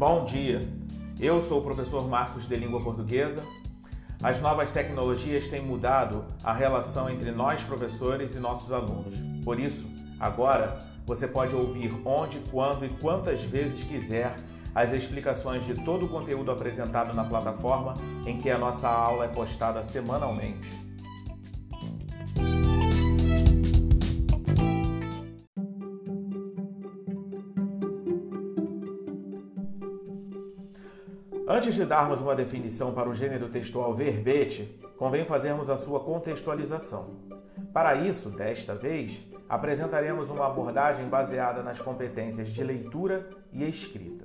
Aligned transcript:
Bom 0.00 0.24
dia, 0.24 0.66
eu 1.20 1.42
sou 1.42 1.60
o 1.60 1.62
professor 1.62 2.08
Marcos 2.08 2.48
de 2.48 2.56
Língua 2.56 2.80
Portuguesa. 2.80 3.44
As 4.22 4.40
novas 4.40 4.70
tecnologias 4.70 5.46
têm 5.46 5.60
mudado 5.60 6.24
a 6.42 6.54
relação 6.54 7.10
entre 7.10 7.30
nós, 7.30 7.62
professores, 7.64 8.34
e 8.34 8.38
nossos 8.38 8.72
alunos. 8.72 9.14
Por 9.44 9.60
isso, 9.60 9.86
agora 10.18 10.78
você 11.04 11.28
pode 11.28 11.54
ouvir 11.54 11.92
onde, 12.02 12.38
quando 12.50 12.86
e 12.86 12.88
quantas 12.88 13.42
vezes 13.42 13.84
quiser 13.84 14.36
as 14.74 14.90
explicações 14.90 15.66
de 15.66 15.74
todo 15.84 16.06
o 16.06 16.08
conteúdo 16.08 16.50
apresentado 16.50 17.12
na 17.12 17.24
plataforma 17.24 17.92
em 18.24 18.38
que 18.38 18.48
a 18.48 18.56
nossa 18.56 18.88
aula 18.88 19.26
é 19.26 19.28
postada 19.28 19.82
semanalmente. 19.82 20.89
Antes 31.60 31.74
de 31.74 31.84
darmos 31.84 32.22
uma 32.22 32.34
definição 32.34 32.94
para 32.94 33.06
o 33.06 33.14
gênero 33.14 33.46
textual 33.50 33.94
verbete, 33.94 34.80
convém 34.96 35.26
fazermos 35.26 35.68
a 35.68 35.76
sua 35.76 36.00
contextualização. 36.00 37.16
Para 37.70 37.96
isso, 37.96 38.30
desta 38.30 38.74
vez, 38.74 39.20
apresentaremos 39.46 40.30
uma 40.30 40.46
abordagem 40.46 41.04
baseada 41.04 41.62
nas 41.62 41.78
competências 41.78 42.48
de 42.48 42.64
leitura 42.64 43.28
e 43.52 43.68
escrita. 43.68 44.24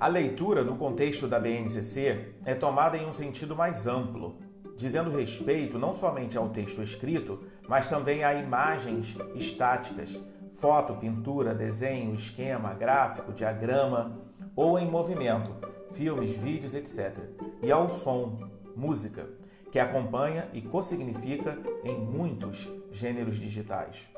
A 0.00 0.06
leitura, 0.06 0.64
no 0.64 0.78
contexto 0.78 1.28
da 1.28 1.38
BNCC, 1.38 2.32
é 2.46 2.54
tomada 2.54 2.96
em 2.96 3.06
um 3.06 3.12
sentido 3.12 3.54
mais 3.54 3.86
amplo, 3.86 4.38
dizendo 4.74 5.14
respeito 5.14 5.78
não 5.78 5.92
somente 5.92 6.38
ao 6.38 6.48
texto 6.48 6.82
escrito, 6.82 7.44
mas 7.68 7.86
também 7.86 8.24
a 8.24 8.32
imagens 8.32 9.14
estáticas, 9.34 10.18
foto, 10.54 10.94
pintura, 10.94 11.54
desenho, 11.54 12.14
esquema, 12.14 12.72
gráfico, 12.72 13.30
diagrama 13.34 14.18
ou 14.56 14.78
em 14.78 14.90
movimento, 14.90 15.54
filmes, 15.90 16.32
vídeos, 16.32 16.74
etc. 16.74 17.18
E 17.62 17.70
ao 17.70 17.90
som, 17.90 18.38
música, 18.74 19.28
que 19.70 19.78
acompanha 19.78 20.48
e 20.54 20.62
co-significa 20.62 21.58
em 21.84 21.98
muitos 21.98 22.70
gêneros 22.90 23.36
digitais. 23.36 24.08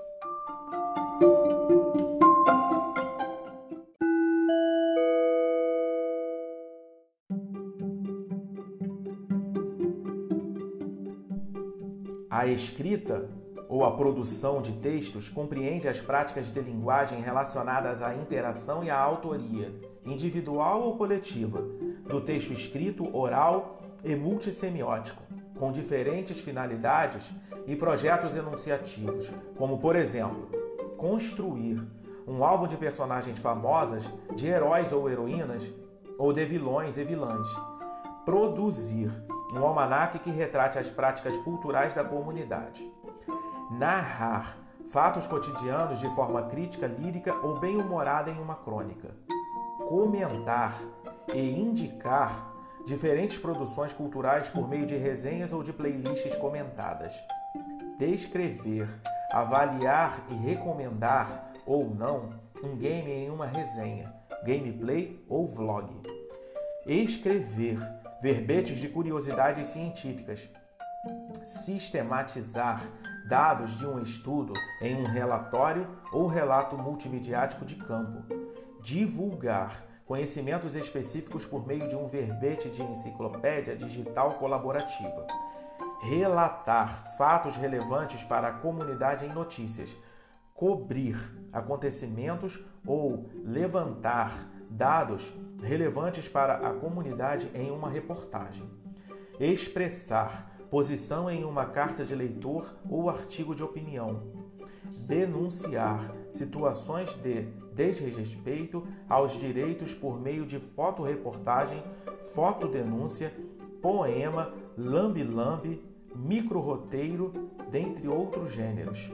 Escrita 12.53 13.29
ou 13.69 13.85
a 13.85 13.97
produção 13.97 14.61
de 14.61 14.73
textos 14.73 15.29
compreende 15.29 15.89
as 15.89 15.99
práticas 15.99 16.51
de 16.51 16.61
linguagem 16.61 17.21
relacionadas 17.21 18.03
à 18.03 18.15
interação 18.15 18.85
e 18.85 18.91
à 18.91 18.99
autoria, 18.99 19.73
individual 20.05 20.83
ou 20.83 20.97
coletiva, 20.97 21.63
do 22.07 22.21
texto 22.21 22.53
escrito, 22.53 23.17
oral 23.17 23.81
e 24.05 24.15
multissemiótico, 24.15 25.23
com 25.59 25.73
diferentes 25.73 26.39
finalidades 26.41 27.33
e 27.67 27.75
projetos 27.75 28.37
enunciativos, 28.37 29.31
como, 29.57 29.79
por 29.79 29.97
exemplo, 29.97 30.51
construir 30.97 31.83
um 32.27 32.45
álbum 32.45 32.67
de 32.67 32.77
personagens 32.77 33.39
famosas, 33.39 34.09
de 34.35 34.47
heróis 34.47 34.93
ou 34.93 35.09
heroínas, 35.09 35.71
ou 36.19 36.33
de 36.33 36.45
vilões 36.45 36.97
e 36.99 37.05
vilãs, 37.05 37.49
produzir 38.25 39.11
um 39.53 39.65
almanaque 39.65 40.19
que 40.19 40.31
retrate 40.31 40.79
as 40.79 40.89
práticas 40.89 41.37
culturais 41.39 41.95
da 41.95 42.03
comunidade. 42.03 42.91
Narrar 43.71 44.57
fatos 44.89 45.27
cotidianos 45.27 46.01
de 46.01 46.09
forma 46.15 46.43
crítica, 46.45 46.87
lírica 46.87 47.35
ou 47.35 47.59
bem-humorada 47.59 48.31
em 48.31 48.41
uma 48.41 48.57
crônica. 48.57 49.15
Comentar 49.89 50.79
e 51.33 51.61
indicar 51.61 52.53
diferentes 52.87 53.39
produções 53.39 53.93
culturais 53.93 54.51
por 54.51 54.69
meio 54.69 54.87
de 54.87 54.97
resenhas 54.97 55.53
ou 55.53 55.63
de 55.63 55.73
playlists 55.73 56.35
comentadas. 56.37 57.15
Descrever, 57.99 58.89
avaliar 59.31 60.25
e 60.31 60.35
recomendar 60.35 61.53
ou 61.67 61.89
não 61.89 62.31
um 62.63 62.77
game 62.77 63.11
em 63.11 63.31
uma 63.31 63.47
resenha, 63.47 64.13
gameplay 64.45 65.25
ou 65.29 65.47
vlog. 65.47 66.03
Escrever 66.87 67.79
verbetes 68.23 68.79
de 68.79 68.89
curiosidades 68.89 69.67
científicas, 69.67 70.49
sistematizar 71.43 72.81
dados 73.29 73.77
de 73.77 73.85
um 73.85 73.99
estudo 73.99 74.53
em 74.81 74.95
um 74.95 75.07
relatório 75.07 75.89
ou 76.13 76.29
relato 76.29 76.79
multimediático 76.79 77.65
de 77.65 77.75
campo, 77.75 78.23
divulgar 78.81 79.85
conhecimentos 80.07 80.77
específicos 80.77 81.45
por 81.45 81.67
meio 81.67 81.89
de 81.89 81.97
um 81.97 82.07
verbete 82.07 82.69
de 82.69 82.81
enciclopédia 82.81 83.75
digital 83.75 84.35
colaborativa, 84.35 85.27
relatar 86.03 87.17
fatos 87.17 87.57
relevantes 87.57 88.23
para 88.23 88.49
a 88.49 88.53
comunidade 88.53 89.25
em 89.25 89.33
notícias, 89.33 89.97
cobrir 90.55 91.17
acontecimentos 91.53 92.65
ou 92.87 93.29
levantar 93.43 94.62
dados 94.73 95.33
relevantes 95.63 96.29
para 96.29 96.55
a 96.55 96.75
comunidade 96.75 97.51
em 97.55 97.71
uma 97.71 97.89
reportagem, 97.89 98.69
expressar 99.39 100.51
posição 100.71 101.31
em 101.31 101.45
uma 101.45 101.67
carta 101.67 102.05
de 102.05 102.15
leitor 102.15 102.75
ou 102.89 103.09
artigo 103.11 103.55
de 103.55 103.63
opinião, 103.63 104.23
denunciar 105.07 106.13
situações 106.31 107.13
de 107.15 107.43
desrespeito 107.75 108.87
aos 109.09 109.33
direitos 109.33 109.93
por 109.95 110.21
meio 110.21 110.47
de 110.47 110.59
fotoreportagem, 110.59 111.83
fotodenúncia, 112.35 113.33
poema, 113.81 114.53
lambe-lambe, 114.77 115.85
microroteiro, 116.15 117.51
dentre 117.71 118.09
outros 118.09 118.53
gêneros. 118.53 119.11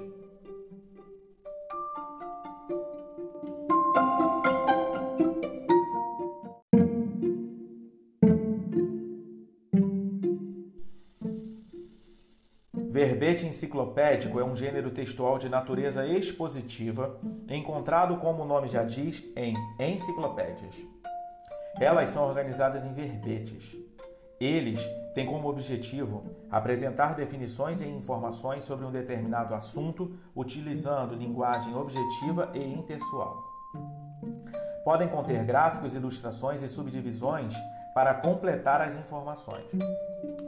Verbete 13.19 13.47
enciclopédico 13.47 14.39
é 14.39 14.45
um 14.45 14.55
gênero 14.55 14.93
textual 14.93 15.39
de 15.39 15.49
natureza 15.49 16.06
expositiva, 16.06 17.19
encontrado, 17.49 18.17
como 18.19 18.45
o 18.45 18.47
nome 18.47 18.69
já 18.69 18.84
diz, 18.84 19.25
em 19.34 19.56
enciclopédias. 19.77 20.77
Elas 21.81 22.11
são 22.11 22.25
organizadas 22.25 22.84
em 22.84 22.93
verbetes. 22.93 23.77
Eles 24.39 24.81
têm 25.17 25.27
como 25.27 25.49
objetivo 25.49 26.27
apresentar 26.49 27.17
definições 27.17 27.81
e 27.81 27.89
informações 27.89 28.62
sobre 28.62 28.87
um 28.87 28.93
determinado 28.93 29.53
assunto 29.53 30.17
utilizando 30.33 31.17
linguagem 31.17 31.75
objetiva 31.75 32.53
e 32.55 32.62
impessoal. 32.62 33.43
Podem 34.85 35.09
conter 35.09 35.43
gráficos, 35.45 35.93
ilustrações 35.93 36.62
e 36.62 36.69
subdivisões 36.69 37.53
para 37.93 38.15
completar 38.15 38.81
as 38.81 38.95
informações. 38.95 39.67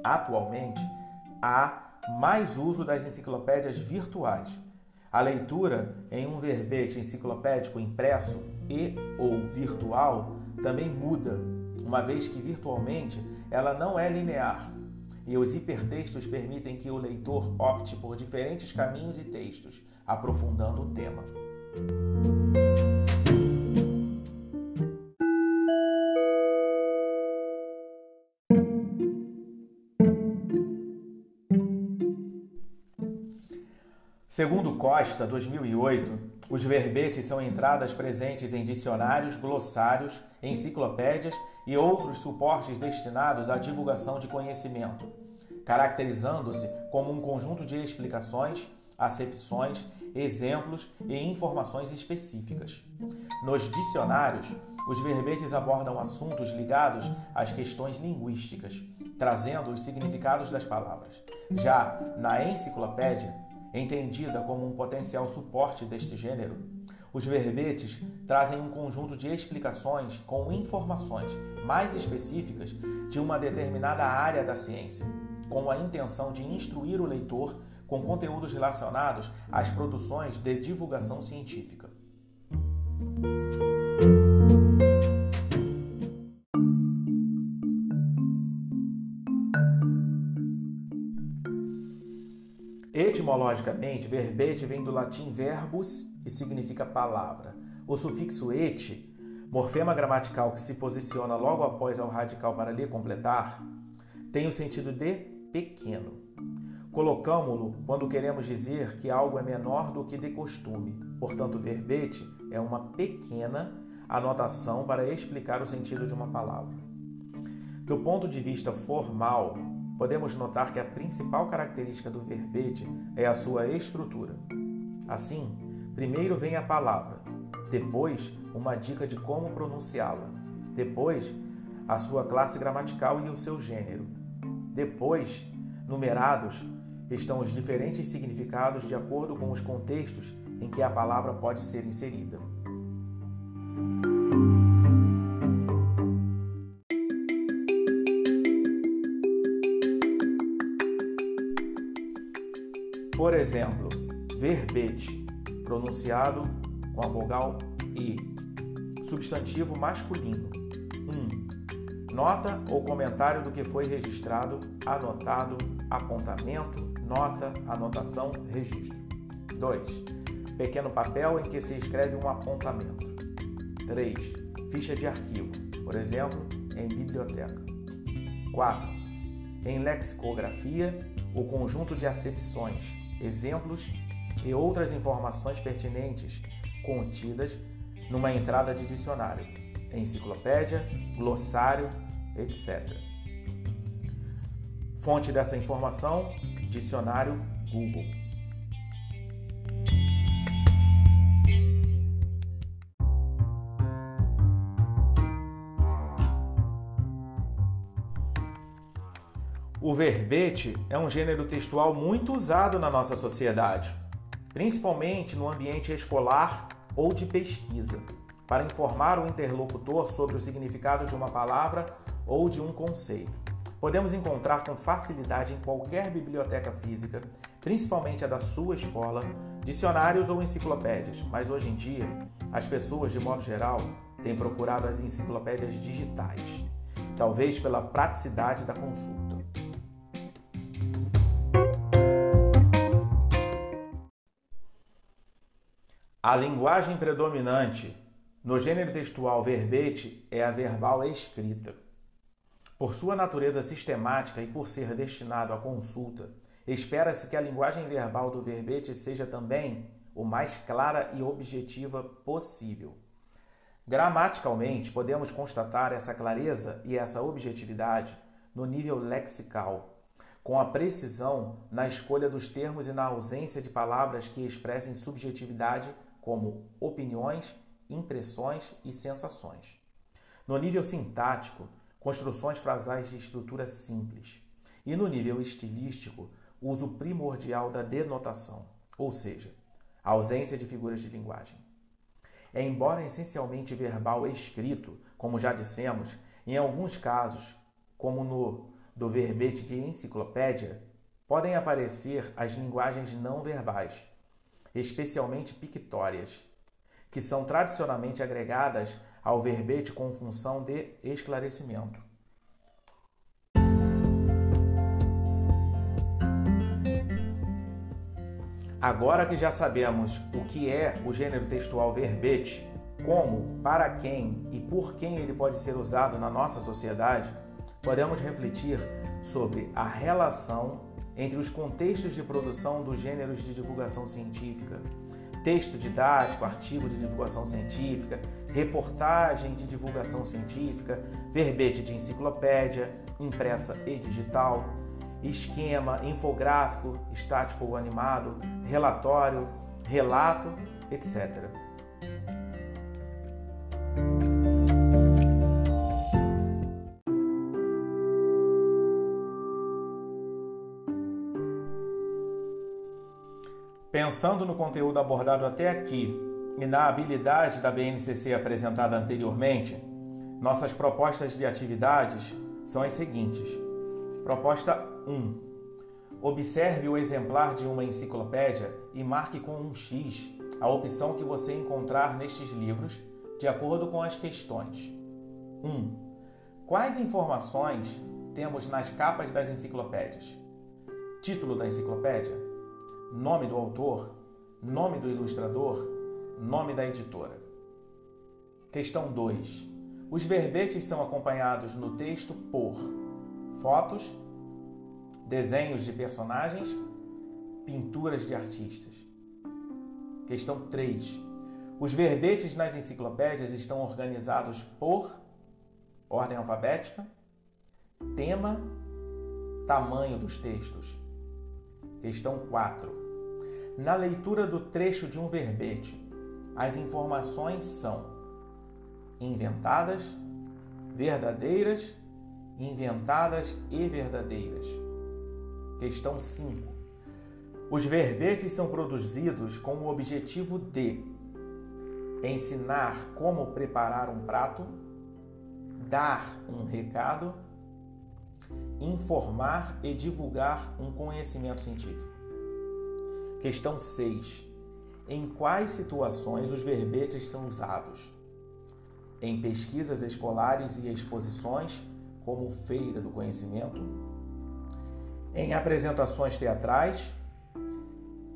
Atualmente, 0.04 0.80
há 1.42 1.89
mais 2.18 2.56
uso 2.58 2.84
das 2.84 3.04
enciclopédias 3.04 3.78
virtuais. 3.78 4.58
A 5.12 5.20
leitura 5.20 5.96
em 6.10 6.26
um 6.26 6.38
verbete 6.38 6.98
enciclopédico 6.98 7.80
impresso 7.80 8.40
e 8.68 8.94
ou 9.18 9.48
virtual 9.52 10.36
também 10.62 10.88
muda, 10.88 11.38
uma 11.84 12.00
vez 12.00 12.28
que 12.28 12.40
virtualmente 12.40 13.20
ela 13.50 13.74
não 13.74 13.98
é 13.98 14.08
linear. 14.08 14.72
E 15.26 15.36
os 15.36 15.54
hipertextos 15.54 16.26
permitem 16.26 16.76
que 16.76 16.90
o 16.90 16.96
leitor 16.96 17.54
opte 17.58 17.96
por 17.96 18.16
diferentes 18.16 18.72
caminhos 18.72 19.18
e 19.18 19.24
textos, 19.24 19.80
aprofundando 20.06 20.82
o 20.82 20.90
tema. 20.90 21.22
Segundo 34.40 34.76
Costa, 34.76 35.26
2008, 35.26 36.18
os 36.48 36.64
verbetes 36.64 37.26
são 37.26 37.42
entradas 37.42 37.92
presentes 37.92 38.54
em 38.54 38.64
dicionários, 38.64 39.36
glossários, 39.36 40.18
enciclopédias 40.42 41.34
e 41.66 41.76
outros 41.76 42.20
suportes 42.20 42.78
destinados 42.78 43.50
à 43.50 43.58
divulgação 43.58 44.18
de 44.18 44.26
conhecimento, 44.28 45.06
caracterizando-se 45.66 46.66
como 46.90 47.12
um 47.12 47.20
conjunto 47.20 47.66
de 47.66 47.76
explicações, 47.84 48.66
acepções, 48.96 49.84
exemplos 50.14 50.90
e 51.06 51.18
informações 51.18 51.92
específicas. 51.92 52.82
Nos 53.44 53.70
dicionários, 53.70 54.50
os 54.88 55.02
verbetes 55.02 55.52
abordam 55.52 56.00
assuntos 56.00 56.48
ligados 56.52 57.04
às 57.34 57.52
questões 57.52 57.98
linguísticas, 57.98 58.82
trazendo 59.18 59.70
os 59.70 59.80
significados 59.80 60.48
das 60.48 60.64
palavras. 60.64 61.22
Já 61.50 62.00
na 62.16 62.42
enciclopédia, 62.42 63.49
entendida 63.72 64.42
como 64.42 64.66
um 64.66 64.72
potencial 64.72 65.26
suporte 65.26 65.84
deste 65.84 66.16
gênero, 66.16 66.56
os 67.12 67.24
verbetes 67.24 68.00
trazem 68.26 68.60
um 68.60 68.70
conjunto 68.70 69.16
de 69.16 69.28
explicações 69.28 70.18
com 70.18 70.52
informações 70.52 71.32
mais 71.64 71.94
específicas 71.94 72.70
de 73.10 73.18
uma 73.18 73.38
determinada 73.38 74.04
área 74.04 74.44
da 74.44 74.54
ciência, 74.54 75.04
com 75.48 75.68
a 75.70 75.78
intenção 75.78 76.32
de 76.32 76.44
instruir 76.44 77.00
o 77.00 77.06
leitor 77.06 77.56
com 77.88 78.02
conteúdos 78.02 78.52
relacionados 78.52 79.30
às 79.50 79.68
produções 79.70 80.36
de 80.36 80.60
divulgação 80.60 81.20
científica. 81.20 81.89
Etimologicamente, 93.40 94.06
verbete 94.06 94.66
vem 94.66 94.84
do 94.84 94.90
latim 94.90 95.32
verbus 95.32 96.06
e 96.26 96.30
significa 96.30 96.84
palavra. 96.84 97.56
O 97.86 97.96
sufixo 97.96 98.52
et, 98.52 99.02
morfema 99.50 99.94
gramatical 99.94 100.52
que 100.52 100.60
se 100.60 100.74
posiciona 100.74 101.36
logo 101.36 101.62
após 101.62 101.98
ao 101.98 102.10
radical 102.10 102.54
para 102.54 102.70
lhe 102.70 102.86
completar, 102.86 103.62
tem 104.30 104.46
o 104.46 104.52
sentido 104.52 104.92
de 104.92 105.14
pequeno. 105.50 106.20
Colocamos-lo 106.92 107.76
quando 107.86 108.10
queremos 108.10 108.44
dizer 108.44 108.98
que 108.98 109.10
algo 109.10 109.38
é 109.38 109.42
menor 109.42 109.90
do 109.90 110.04
que 110.04 110.18
de 110.18 110.32
costume. 110.32 110.92
Portanto, 111.18 111.58
verbete 111.58 112.28
é 112.50 112.60
uma 112.60 112.92
pequena 112.92 113.72
anotação 114.06 114.84
para 114.84 115.10
explicar 115.10 115.62
o 115.62 115.66
sentido 115.66 116.06
de 116.06 116.12
uma 116.12 116.26
palavra. 116.26 116.76
Do 117.84 118.00
ponto 118.00 118.28
de 118.28 118.38
vista 118.38 118.70
formal, 118.70 119.56
podemos 120.00 120.34
notar 120.34 120.72
que 120.72 120.80
a 120.80 120.84
principal 120.84 121.48
característica 121.48 122.08
do 122.08 122.22
verbete 122.22 122.88
é 123.14 123.26
a 123.26 123.34
sua 123.34 123.66
estrutura. 123.66 124.34
Assim, 125.06 125.54
primeiro 125.94 126.38
vem 126.38 126.56
a 126.56 126.62
palavra, 126.62 127.20
depois 127.70 128.32
uma 128.54 128.76
dica 128.76 129.06
de 129.06 129.16
como 129.16 129.50
pronunciá-la, 129.50 130.30
depois 130.74 131.30
a 131.86 131.98
sua 131.98 132.24
classe 132.24 132.58
gramatical 132.58 133.20
e 133.26 133.28
o 133.28 133.36
seu 133.36 133.60
gênero, 133.60 134.06
depois, 134.72 135.46
numerados, 135.86 136.64
estão 137.10 137.38
os 137.40 137.52
diferentes 137.52 138.08
significados 138.08 138.88
de 138.88 138.94
acordo 138.94 139.36
com 139.36 139.50
os 139.50 139.60
contextos 139.60 140.34
em 140.62 140.70
que 140.70 140.80
a 140.80 140.88
palavra 140.88 141.34
pode 141.34 141.60
ser 141.60 141.84
inserida. 141.84 142.40
Por 153.20 153.34
exemplo, 153.34 153.90
verbete, 154.38 155.26
pronunciado 155.62 156.40
com 156.94 157.04
a 157.04 157.06
vogal 157.06 157.58
E. 157.94 158.16
Substantivo 159.04 159.78
masculino. 159.78 160.48
1. 160.96 161.10
Um, 161.10 162.14
nota 162.14 162.58
ou 162.70 162.82
comentário 162.82 163.42
do 163.42 163.52
que 163.52 163.62
foi 163.62 163.84
registrado, 163.84 164.60
anotado, 164.86 165.58
apontamento, 165.90 166.94
nota, 167.04 167.52
anotação, 167.68 168.30
registro. 168.48 168.96
2. 169.54 170.02
Pequeno 170.56 170.88
papel 170.88 171.40
em 171.40 171.42
que 171.42 171.60
se 171.60 171.74
escreve 171.74 172.16
um 172.16 172.26
apontamento. 172.26 173.06
3. 173.86 174.14
Ficha 174.70 174.94
de 174.94 175.06
arquivo, 175.06 175.52
por 175.84 175.94
exemplo, 175.94 176.40
em 176.74 176.88
biblioteca. 176.88 177.62
4. 178.54 178.88
Em 179.66 179.78
lexicografia, 179.78 180.98
o 181.34 181.44
conjunto 181.44 181.94
de 181.94 182.06
acepções, 182.06 183.09
exemplos 183.20 183.90
e 184.44 184.54
outras 184.54 184.92
informações 184.92 185.60
pertinentes 185.60 186.42
contidas 186.84 187.58
numa 188.10 188.32
entrada 188.32 188.74
de 188.74 188.86
dicionário, 188.86 189.46
enciclopédia, 189.92 190.88
glossário, 191.16 191.88
etc. 192.36 192.90
Fonte 195.00 195.32
dessa 195.32 195.56
informação: 195.56 196.32
Dicionário 196.68 197.40
Google. 197.70 198.19
O 209.80 209.94
verbete 209.94 210.76
é 210.88 210.98
um 210.98 211.08
gênero 211.08 211.46
textual 211.46 211.94
muito 211.94 212.34
usado 212.34 212.78
na 212.78 212.90
nossa 212.90 213.16
sociedade, 213.16 213.94
principalmente 214.52 215.34
no 215.34 215.50
ambiente 215.50 215.92
escolar 215.92 216.68
ou 216.94 217.14
de 217.14 217.24
pesquisa, 217.24 217.98
para 218.46 218.64
informar 218.64 219.18
o 219.18 219.26
interlocutor 219.26 220.08
sobre 220.08 220.36
o 220.36 220.40
significado 220.40 221.06
de 221.06 221.14
uma 221.14 221.28
palavra 221.28 221.96
ou 222.26 222.48
de 222.48 222.60
um 222.60 222.72
conceito 222.72 223.50
podemos 223.80 224.12
encontrar 224.12 224.62
com 224.62 224.76
facilidade 224.76 225.54
em 225.54 225.58
qualquer 225.58 226.10
biblioteca 226.10 226.70
física, 226.70 227.22
principalmente 227.60 228.24
a 228.24 228.28
da 228.28 228.38
sua 228.38 228.74
escola, 228.74 229.22
dicionários 229.64 230.28
ou 230.28 230.42
enciclopédias, 230.42 231.22
mas 231.30 231.50
hoje 231.50 231.68
em 231.68 231.74
dia 231.74 232.06
as 232.52 232.66
pessoas, 232.66 233.10
de 233.10 233.18
modo 233.18 233.42
geral, 233.42 233.78
têm 234.22 234.36
procurado 234.36 234.86
as 234.86 235.00
enciclopédias 235.00 235.74
digitais, 235.74 236.64
talvez 237.16 237.58
pela 237.58 237.80
praticidade 237.80 238.64
da 238.64 238.74
consulta. 238.74 239.29
A 246.22 246.36
linguagem 246.36 246.98
predominante 246.98 247.96
no 248.44 248.58
gênero 248.58 248.92
textual 248.92 249.42
verbete 249.42 250.28
é 250.30 250.44
a 250.44 250.50
verbal 250.50 251.02
escrita. 251.02 251.74
Por 252.78 252.92
sua 252.92 253.16
natureza 253.16 253.62
sistemática 253.62 254.42
e 254.42 254.46
por 254.46 254.68
ser 254.68 254.94
destinado 254.94 255.54
à 255.54 255.56
consulta, 255.56 256.28
espera-se 256.66 257.26
que 257.26 257.36
a 257.36 257.40
linguagem 257.40 257.88
verbal 257.88 258.30
do 258.30 258.42
verbete 258.42 258.94
seja 258.94 259.24
também 259.24 259.90
o 260.14 260.22
mais 260.22 260.58
clara 260.58 261.10
e 261.14 261.22
objetiva 261.22 262.04
possível. 262.04 262.98
Gramaticalmente, 263.88 264.92
podemos 264.92 265.30
constatar 265.30 265.90
essa 265.90 266.12
clareza 266.12 266.82
e 266.84 266.98
essa 266.98 267.22
objetividade 267.22 268.14
no 268.54 268.66
nível 268.66 268.98
lexical, 268.98 270.04
com 270.44 270.60
a 270.60 270.66
precisão 270.66 271.60
na 271.72 271.88
escolha 271.88 272.28
dos 272.28 272.46
termos 272.46 272.86
e 272.86 272.92
na 272.92 273.04
ausência 273.04 273.62
de 273.62 273.70
palavras 273.70 274.28
que 274.28 274.44
expressem 274.44 274.92
subjetividade, 274.92 275.90
como 276.20 276.70
opiniões, 276.78 277.54
impressões 277.88 278.74
e 278.84 278.92
sensações. 278.92 279.80
No 280.46 280.58
nível 280.58 280.82
sintático, 280.82 281.68
construções 281.98 282.58
frasais 282.58 283.10
de 283.10 283.16
estrutura 283.16 283.66
simples. 283.66 284.42
E 284.84 284.96
no 284.96 285.06
nível 285.06 285.40
estilístico, 285.40 286.30
uso 286.60 286.96
primordial 286.96 287.70
da 287.70 287.82
denotação, 287.82 288.66
ou 288.98 289.10
seja, 289.10 289.54
a 290.02 290.10
ausência 290.10 290.56
de 290.56 290.66
figuras 290.66 291.00
de 291.00 291.08
linguagem. 291.08 291.58
É, 292.52 292.62
embora 292.62 293.04
essencialmente 293.04 293.74
verbal 293.74 294.26
escrito, 294.26 294.98
como 295.16 295.38
já 295.38 295.52
dissemos, 295.52 296.16
em 296.46 296.56
alguns 296.56 296.96
casos, 296.96 297.56
como 297.96 298.24
no 298.24 298.70
do 298.96 299.08
verbete 299.08 299.64
de 299.64 299.78
enciclopédia, 299.78 300.82
podem 301.28 301.54
aparecer 301.54 302.32
as 302.36 302.54
linguagens 302.54 303.14
não 303.14 303.40
verbais, 303.40 304.04
especialmente 304.74 305.54
pictórias, 305.54 306.42
que 307.10 307.20
são 307.20 307.44
tradicionalmente 307.44 308.22
agregadas 308.22 308.96
ao 309.22 309.42
verbete 309.42 309.92
com 309.92 310.12
função 310.12 310.62
de 310.62 310.94
esclarecimento. 311.02 312.00
Agora 318.80 319.26
que 319.26 319.36
já 319.36 319.50
sabemos 319.50 320.18
o 320.34 320.42
que 320.46 320.70
é 320.70 320.94
o 321.04 321.12
gênero 321.12 321.44
textual 321.44 321.92
verbete, 321.92 322.66
como, 323.04 323.60
para 323.62 323.90
quem 323.96 324.46
e 324.50 324.60
por 324.60 324.96
quem 324.96 325.16
ele 325.16 325.34
pode 325.34 325.58
ser 325.58 325.76
usado 325.76 326.18
na 326.18 326.30
nossa 326.30 326.60
sociedade, 326.60 327.30
podemos 327.82 328.20
refletir 328.20 328.78
sobre 329.22 329.70
a 329.74 329.86
relação 329.86 330.89
entre 331.20 331.36
os 331.36 331.50
contextos 331.50 332.14
de 332.14 332.22
produção 332.22 332.82
dos 332.82 332.98
gêneros 332.98 333.44
de 333.44 333.52
divulgação 333.52 334.06
científica, 334.06 334.80
texto 335.44 335.76
didático, 335.76 336.46
artigo 336.46 336.88
de 336.88 336.96
divulgação 336.96 337.46
científica, 337.46 338.18
reportagem 338.48 339.54
de 339.54 339.66
divulgação 339.66 340.24
científica, 340.24 340.98
verbete 341.30 341.82
de 341.82 341.92
enciclopédia, 341.92 342.90
impressa 343.18 343.76
e 343.86 343.98
digital, 343.98 344.64
esquema, 345.22 346.00
infográfico, 346.04 346.98
estático 347.12 347.66
ou 347.66 347.76
animado, 347.76 348.38
relatório, 348.64 349.46
relato, 349.86 350.50
etc. 350.90 351.50
Pensando 363.92 364.46
no 364.46 364.54
conteúdo 364.54 365.00
abordado 365.00 365.44
até 365.44 365.68
aqui 365.68 366.16
e 366.56 366.64
na 366.64 366.86
habilidade 366.86 367.60
da 367.60 367.72
BNCC 367.72 368.32
apresentada 368.32 368.96
anteriormente, 368.96 369.76
nossas 370.40 370.72
propostas 370.72 371.36
de 371.36 371.44
atividades 371.44 372.32
são 372.64 372.82
as 372.82 372.92
seguintes. 372.92 373.48
Proposta 374.22 374.86
1. 375.08 375.50
Observe 376.22 376.88
o 376.88 376.96
exemplar 376.96 377.56
de 377.56 377.66
uma 377.66 377.82
enciclopédia 377.82 378.72
e 378.94 379.02
marque 379.02 379.40
com 379.40 379.60
um 379.60 379.74
X 379.74 380.30
a 380.60 380.68
opção 380.68 381.14
que 381.14 381.24
você 381.24 381.52
encontrar 381.52 382.16
nestes 382.16 382.50
livros, 382.50 383.00
de 383.40 383.48
acordo 383.48 383.88
com 383.88 384.00
as 384.02 384.14
questões. 384.14 384.88
1. 385.64 386.10
Quais 386.64 387.00
informações 387.00 388.00
temos 388.34 388.68
nas 388.68 388.88
capas 388.90 389.32
das 389.32 389.50
enciclopédias? 389.50 390.38
Título 391.22 391.56
da 391.56 391.66
enciclopédia, 391.66 392.49
nome 393.12 393.46
do 393.46 393.56
autor, 393.56 394.14
nome 394.62 394.98
do 394.98 395.08
ilustrador, 395.08 395.86
nome 396.38 396.74
da 396.74 396.86
editora. 396.86 397.38
Questão 398.70 399.12
2. 399.12 399.68
Os 400.10 400.22
verbetes 400.22 400.84
são 400.84 401.02
acompanhados 401.02 401.74
no 401.74 401.96
texto 401.96 402.34
por 402.50 402.74
fotos, 403.60 404.16
desenhos 405.26 405.84
de 405.84 405.92
personagens, 405.92 406.76
pinturas 407.64 408.26
de 408.26 408.34
artistas. 408.34 408.94
Questão 410.26 410.68
3. 410.68 411.20
Os 411.80 411.92
verbetes 411.92 412.54
nas 412.54 412.74
enciclopédias 412.74 413.50
estão 413.50 413.80
organizados 413.80 414.62
por 414.62 415.10
ordem 416.08 416.36
alfabética, 416.36 417.06
tema, 418.14 418.60
tamanho 419.66 420.18
dos 420.18 420.38
textos. 420.38 420.96
Questão 422.00 422.46
4. 422.50 422.99
Na 423.80 423.94
leitura 423.94 424.46
do 424.46 424.60
trecho 424.60 425.08
de 425.08 425.18
um 425.18 425.26
verbete, 425.26 425.98
as 426.54 426.76
informações 426.76 427.64
são 427.64 428.04
inventadas, 429.18 430.14
verdadeiras, 430.94 431.94
inventadas 432.58 433.56
e 433.70 433.88
verdadeiras. 433.88 434.66
Questão 435.78 436.18
5. 436.18 436.68
Os 437.70 437.82
verbetes 437.82 438.52
são 438.52 438.68
produzidos 438.68 439.56
com 439.56 439.76
o 439.76 439.88
objetivo 439.88 440.58
de 440.58 441.02
ensinar 442.22 443.14
como 443.14 443.46
preparar 443.52 444.10
um 444.10 444.26
prato, 444.26 444.62
dar 445.88 446.38
um 446.50 446.66
recado, 446.66 447.32
informar 448.78 449.80
e 449.82 449.94
divulgar 449.94 450.76
um 450.78 450.92
conhecimento 450.92 451.62
científico. 451.62 452.09
Questão 453.40 453.78
6. 453.78 454.44
Em 455.08 455.26
quais 455.26 455.70
situações 455.70 456.52
os 456.52 456.60
verbetes 456.60 457.26
são 457.26 457.46
usados? 457.46 458.12
Em 459.22 459.40
pesquisas 459.40 460.02
escolares 460.02 460.76
e 460.76 460.88
exposições, 460.88 461.82
como 462.22 462.52
Feira 462.52 463.00
do 463.00 463.08
Conhecimento, 463.08 463.80
em 465.34 465.54
apresentações 465.54 466.36
teatrais, 466.36 467.10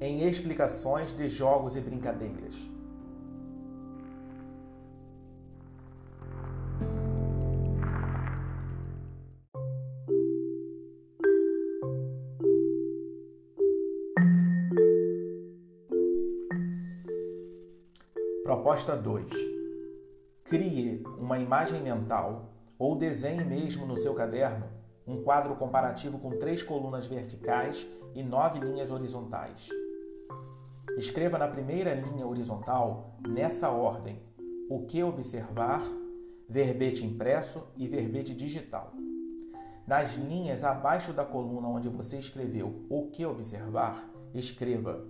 em 0.00 0.26
explicações 0.26 1.12
de 1.12 1.28
jogos 1.28 1.76
e 1.76 1.80
brincadeiras. 1.80 2.74
Proposta 18.75 18.97
2. 18.97 19.31
Crie 20.43 21.00
uma 21.16 21.38
imagem 21.38 21.81
mental 21.81 22.50
ou 22.76 22.97
desenhe 22.97 23.45
mesmo 23.45 23.87
no 23.87 23.97
seu 23.97 24.14
caderno 24.14 24.66
um 25.07 25.23
quadro 25.23 25.54
comparativo 25.54 26.19
com 26.19 26.37
três 26.40 26.61
colunas 26.61 27.07
verticais 27.07 27.87
e 28.16 28.23
nove 28.25 28.59
linhas 28.59 28.90
horizontais. 28.90 29.69
Escreva 30.99 31.38
na 31.38 31.47
primeira 31.47 31.95
linha 31.95 32.26
horizontal, 32.26 33.16
nessa 33.25 33.71
ordem, 33.71 34.21
o 34.69 34.85
que 34.85 35.04
observar, 35.04 35.81
verbete 36.49 37.07
impresso 37.07 37.69
e 37.76 37.87
verbete 37.87 38.35
digital. 38.35 38.93
Nas 39.87 40.16
linhas 40.16 40.64
abaixo 40.64 41.12
da 41.12 41.25
coluna 41.25 41.69
onde 41.69 41.88
você 41.88 42.19
escreveu 42.19 42.85
o 42.90 43.09
que 43.12 43.25
observar, 43.25 44.11
escreva 44.35 45.07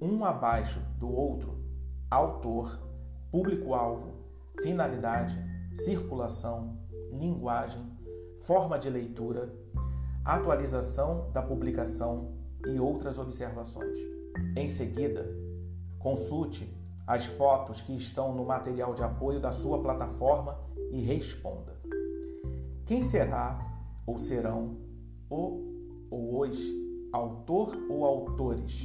um 0.00 0.24
abaixo 0.24 0.80
do 0.98 1.14
outro, 1.14 1.59
autor, 2.10 2.76
público-alvo, 3.30 4.12
finalidade, 4.60 5.38
circulação, 5.76 6.76
linguagem, 7.12 7.86
forma 8.40 8.76
de 8.78 8.90
leitura, 8.90 9.54
atualização 10.24 11.30
da 11.32 11.40
publicação 11.40 12.34
e 12.66 12.80
outras 12.80 13.16
observações. 13.16 13.96
Em 14.56 14.66
seguida, 14.66 15.24
consulte 16.00 16.76
as 17.06 17.26
fotos 17.26 17.80
que 17.80 17.96
estão 17.96 18.34
no 18.34 18.44
material 18.44 18.92
de 18.92 19.04
apoio 19.04 19.40
da 19.40 19.52
sua 19.52 19.80
plataforma 19.80 20.58
e 20.90 21.00
responda. 21.00 21.80
Quem 22.86 23.02
será 23.02 23.56
ou 24.04 24.18
serão 24.18 24.78
o 25.30 25.70
ou 26.10 26.40
os 26.40 26.58
autor 27.12 27.76
ou 27.88 28.04
autores? 28.04 28.84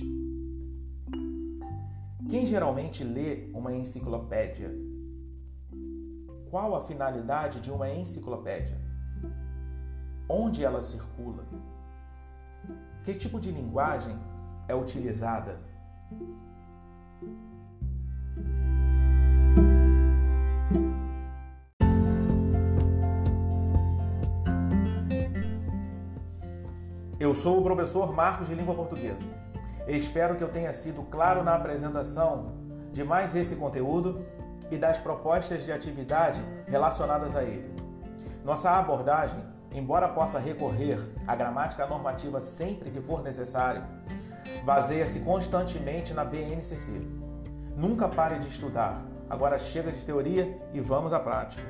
Quem 2.30 2.46
geralmente 2.46 3.04
lê 3.04 3.50
uma 3.54 3.74
enciclopédia? 3.74 4.72
Qual 6.50 6.76
a 6.76 6.82
finalidade 6.82 7.62
de 7.62 7.72
uma 7.72 7.90
enciclopédia? 7.90 8.86
onde 10.28 10.64
ela 10.64 10.82
circula, 10.82 11.46
que 13.04 13.14
tipo 13.14 13.40
de 13.40 13.52
linguagem 13.52 14.18
é 14.68 14.76
utilizada. 14.76 15.60
Eu 27.20 27.34
sou 27.34 27.60
o 27.60 27.64
professor 27.64 28.14
Marcos 28.14 28.48
de 28.48 28.56
Língua 28.56 28.76
Portuguesa. 28.76 29.26
Espero 29.88 30.36
que 30.36 30.44
eu 30.44 30.50
tenha 30.50 30.74
sido 30.74 31.04
claro 31.04 31.44
na 31.44 31.56
apresentação 31.56 32.54
de 32.92 33.04
mais 33.04 33.36
esse 33.36 33.56
conteúdo 33.56 34.26
e 34.72 34.78
das 34.78 34.98
propostas 34.98 35.64
de 35.64 35.72
atividade 35.72 36.42
relacionadas 36.68 37.36
a 37.36 37.44
ele. 37.44 37.74
Nossa 38.44 38.72
abordagem 38.72 39.56
embora 39.76 40.08
possa 40.08 40.40
recorrer 40.40 40.98
à 41.28 41.36
gramática 41.36 41.86
normativa 41.86 42.40
sempre 42.40 42.90
que 42.90 43.02
for 43.02 43.22
necessário, 43.22 43.84
baseia-se 44.64 45.20
constantemente 45.20 46.14
na 46.14 46.24
BNCC. 46.24 46.92
Nunca 47.76 48.08
pare 48.08 48.40
de 48.40 48.48
estudar. 48.48 49.04
Agora 49.30 49.58
chega 49.58 49.92
de 49.92 50.06
teoria 50.06 50.58
e 50.74 50.80
vamos 50.80 51.12
à 51.12 51.20
prática. 51.20 51.64